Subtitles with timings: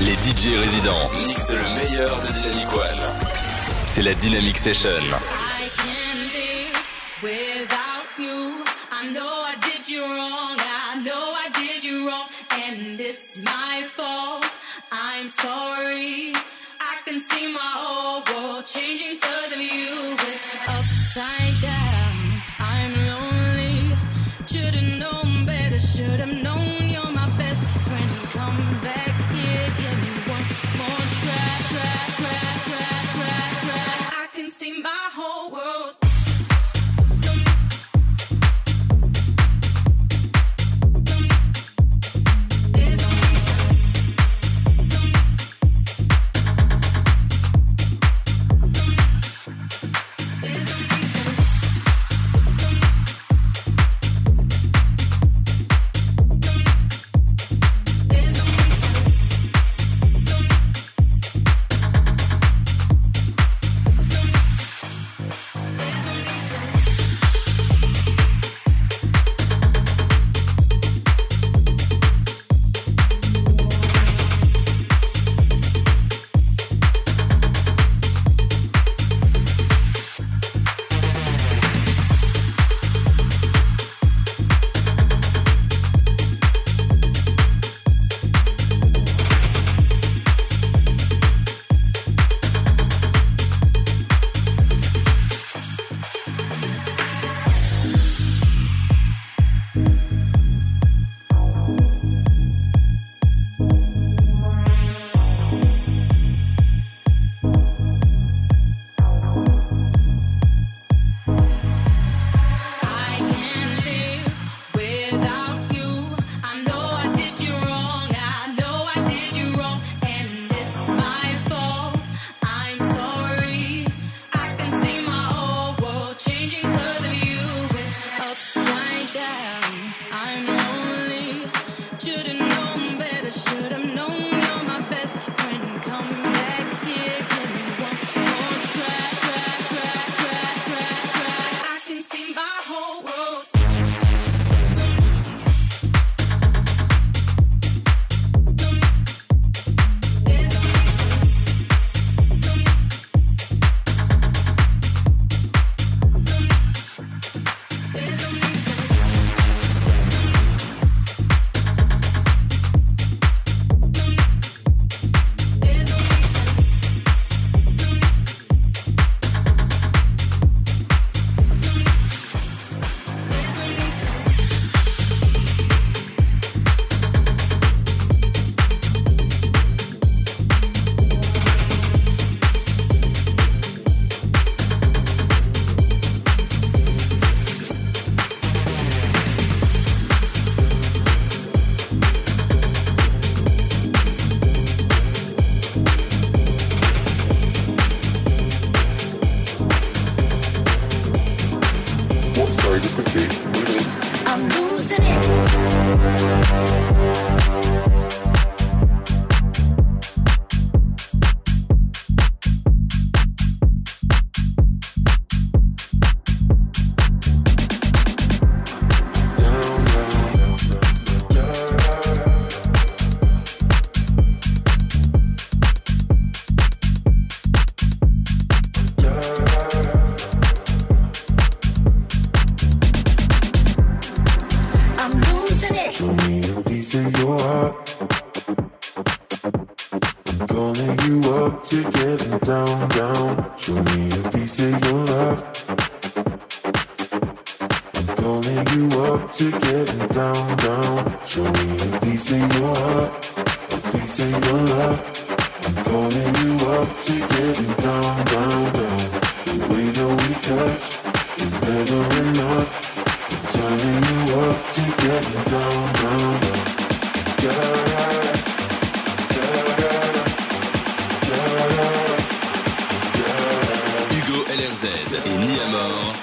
[0.00, 3.00] Les DJ résidents mixent le meilleur de Dynamic One.
[3.86, 4.90] C'est la Dynamic Session.
[4.90, 6.76] I can't live
[7.22, 8.64] without you.
[8.92, 10.56] I know I did you wrong.
[10.58, 12.28] I know I did you wrong.
[12.50, 14.44] And it's my fault.
[14.92, 16.32] I'm sorry.
[16.80, 20.14] I can see my whole world changing because of you.
[20.28, 21.45] It's upside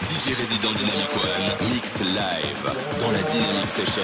[0.04, 4.04] DJ Resident Dynamic One, mix live dans la Dynamic Session.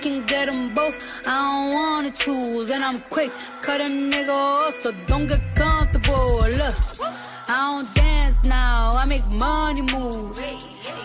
[0.00, 0.96] can get them both.
[1.26, 6.40] I don't wanna choose, and I'm quick, cut a nigga off, so don't get comfortable.
[6.60, 6.76] Look,
[7.48, 10.57] I don't dance now, I make money move.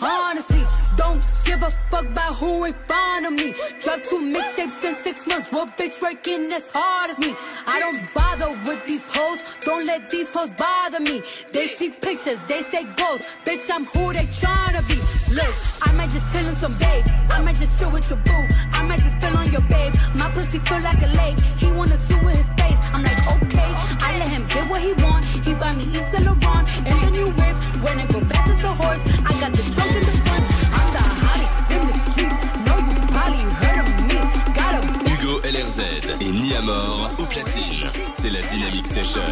[0.00, 0.62] Honestly,
[0.96, 3.54] don't give a fuck about who in front of me.
[3.80, 5.50] Drop two mixtapes in six months.
[5.50, 7.34] What bitch working as hard as me?
[7.66, 9.42] I don't bother with these hoes.
[9.60, 11.22] Don't let these hoes bother me.
[11.52, 13.26] They see pictures, they say ghosts.
[13.44, 14.96] Bitch, I'm who they tryna be.
[15.34, 15.54] Look,
[15.88, 17.06] I might just chill in some babe.
[17.30, 18.46] I might just chill with your boo.
[18.72, 19.94] I might just spill on your babe.
[20.16, 21.38] My pussy feel like a lake.
[36.66, 37.88] Niamor au platine.
[38.14, 39.22] C'est la Dynamic Session.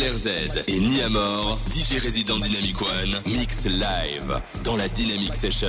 [0.00, 0.28] LRZ
[0.66, 5.68] et Niamor, DJ Resident Dynamic One, mix live dans la Dynamic Session.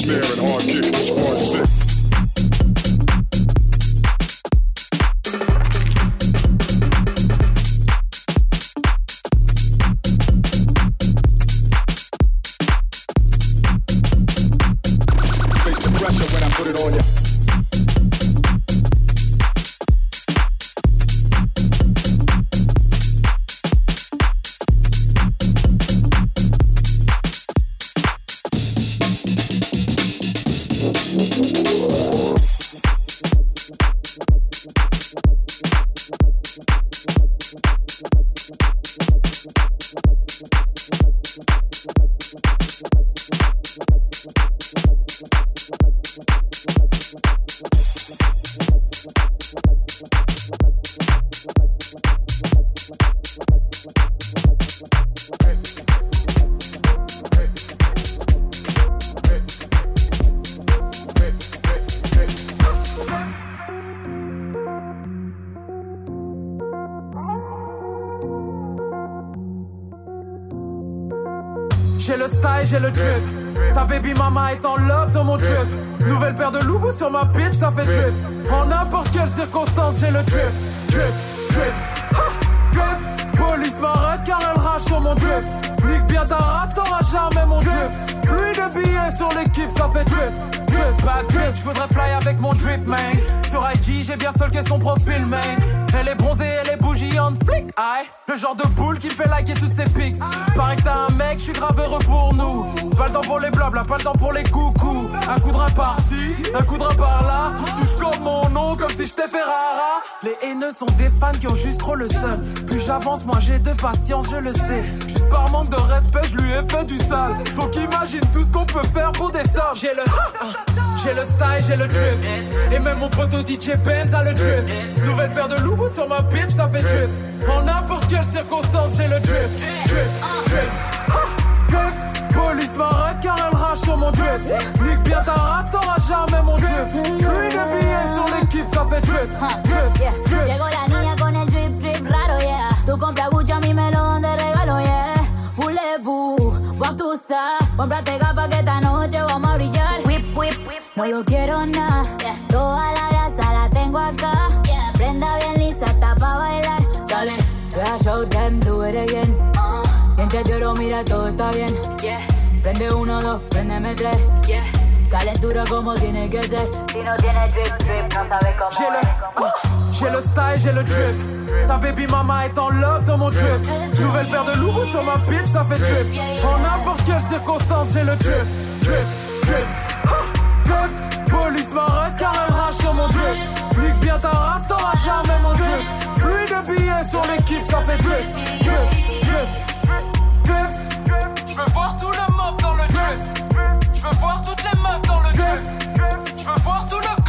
[0.00, 1.89] snare and hard kick was part six.
[72.70, 73.74] J'ai le drip.
[73.74, 75.66] Ta baby mama est en love sur mon drip.
[76.06, 78.14] Nouvelle paire de loups sur ma bitch, ça fait drip.
[78.48, 80.52] En n'importe quelle circonstance, j'ai le drip.
[80.86, 81.12] Drip,
[81.50, 81.72] drip,
[82.12, 82.28] ha,
[82.72, 83.36] drip.
[83.36, 85.42] Police m'arrête car elle rage sur mon drip.
[85.84, 87.90] Nique bien ta race, t'auras jamais mon drip.
[88.22, 90.30] Pluie de billets sur l'équipe, ça fait drip.
[90.68, 93.14] Drip, bad drip, j'voudrais fly avec mon drip, man.
[93.50, 95.40] Sur IG, j'ai bien stalké son profil, man.
[95.98, 96.69] Elle est bronzée, elle est
[98.28, 100.16] Le genre de boule qui fait liker toutes ses pics.
[100.54, 102.66] Pareil que t'as un mec, je suis grave heureux pour nous.
[102.96, 105.08] Pas le temps pour les blabla, pas le temps pour les coucous.
[105.28, 107.52] Un coup de rein par-ci, un coup de rein par-là.
[107.64, 109.99] Tu comme mon nom comme si j'étais Ferrara.
[110.22, 112.44] Les haineux sont des fans qui ont juste trop le seum.
[112.66, 114.82] Plus j'avance, moi j'ai de patience, je le sais.
[115.08, 117.36] Juste par manque de respect, je lui ai fait du sale.
[117.56, 119.74] Donc imagine tout ce qu'on peut faire pour des sommes.
[119.74, 120.02] J'ai le,
[121.02, 122.70] j'ai le style, j'ai le drip.
[122.70, 125.06] Et même mon poteau DJ Benz a le drip.
[125.06, 127.10] Nouvelle paire de loups sur ma bitch, ça fait drip.
[127.48, 129.56] En n'importe quelle circonstance, j'ai le drip.
[129.86, 130.10] Drip,
[130.48, 130.70] drip,
[131.68, 132.34] drip.
[132.34, 132.99] Police m'arrête car elle rage
[133.90, 134.40] sur mon drip.
[134.80, 136.86] Nique bien ta race, t'auras jamais mon drip.
[136.92, 139.30] Pluie de billets sur l'équipe, ça fait drip.
[139.64, 140.12] Drip, Yeah.
[140.26, 140.46] drip.
[140.46, 142.70] Llegó la niña con el drip drip raro, yeah.
[142.86, 145.14] Tú compras Gucci, a mí me lo dan de regalo, yeah.
[145.56, 146.36] Voulez-vous
[146.78, 147.58] voir tout ça?
[147.76, 150.00] Cómprate gafas que esta noche vamos a brillar.
[150.06, 150.82] Whip, whip, whip.
[150.96, 152.04] No yo quiero nada.
[152.48, 154.32] Toda la grasa la tengo acá.
[154.94, 156.80] Prenda bien lisa, está pa' bailar.
[157.08, 157.36] Sale,
[157.74, 159.34] voy a show them, do it again.
[160.16, 161.74] Bien te quiero, mira, todo está bien.
[162.62, 164.16] Prende uno, dos, préndeme tres.
[165.10, 166.68] Calentura como tiene que ser.
[166.92, 169.00] Si no tiene drip, drip, no sabes cómo J'ai le,
[169.36, 169.52] ah,
[169.92, 171.66] j'ai le style, j'ai le drip.
[171.66, 173.98] Ta baby mama est en love sur mon drip.
[173.98, 176.06] Nouvelle paire de loups sur ma bitch, ça fait drip.
[176.44, 178.46] En n'importe quelle circonstance, j'ai le drip.
[178.82, 179.06] Drip,
[179.42, 179.66] drip,
[180.04, 180.18] ha,
[180.64, 180.90] drip.
[181.30, 183.36] Police m'arrête car elle rage sur mon drip.
[183.78, 185.82] Nique bien ta race, t'auras jamais mon drip.
[186.16, 188.26] Pluie de billets sur l'équipe, ça fait drip.
[188.60, 189.48] Drip, drip,
[190.44, 191.46] drip.
[191.46, 192.12] Je veux voir tous
[193.92, 195.62] je veux voir toutes les meufs dans le jeu.
[196.36, 197.19] Je veux voir tout le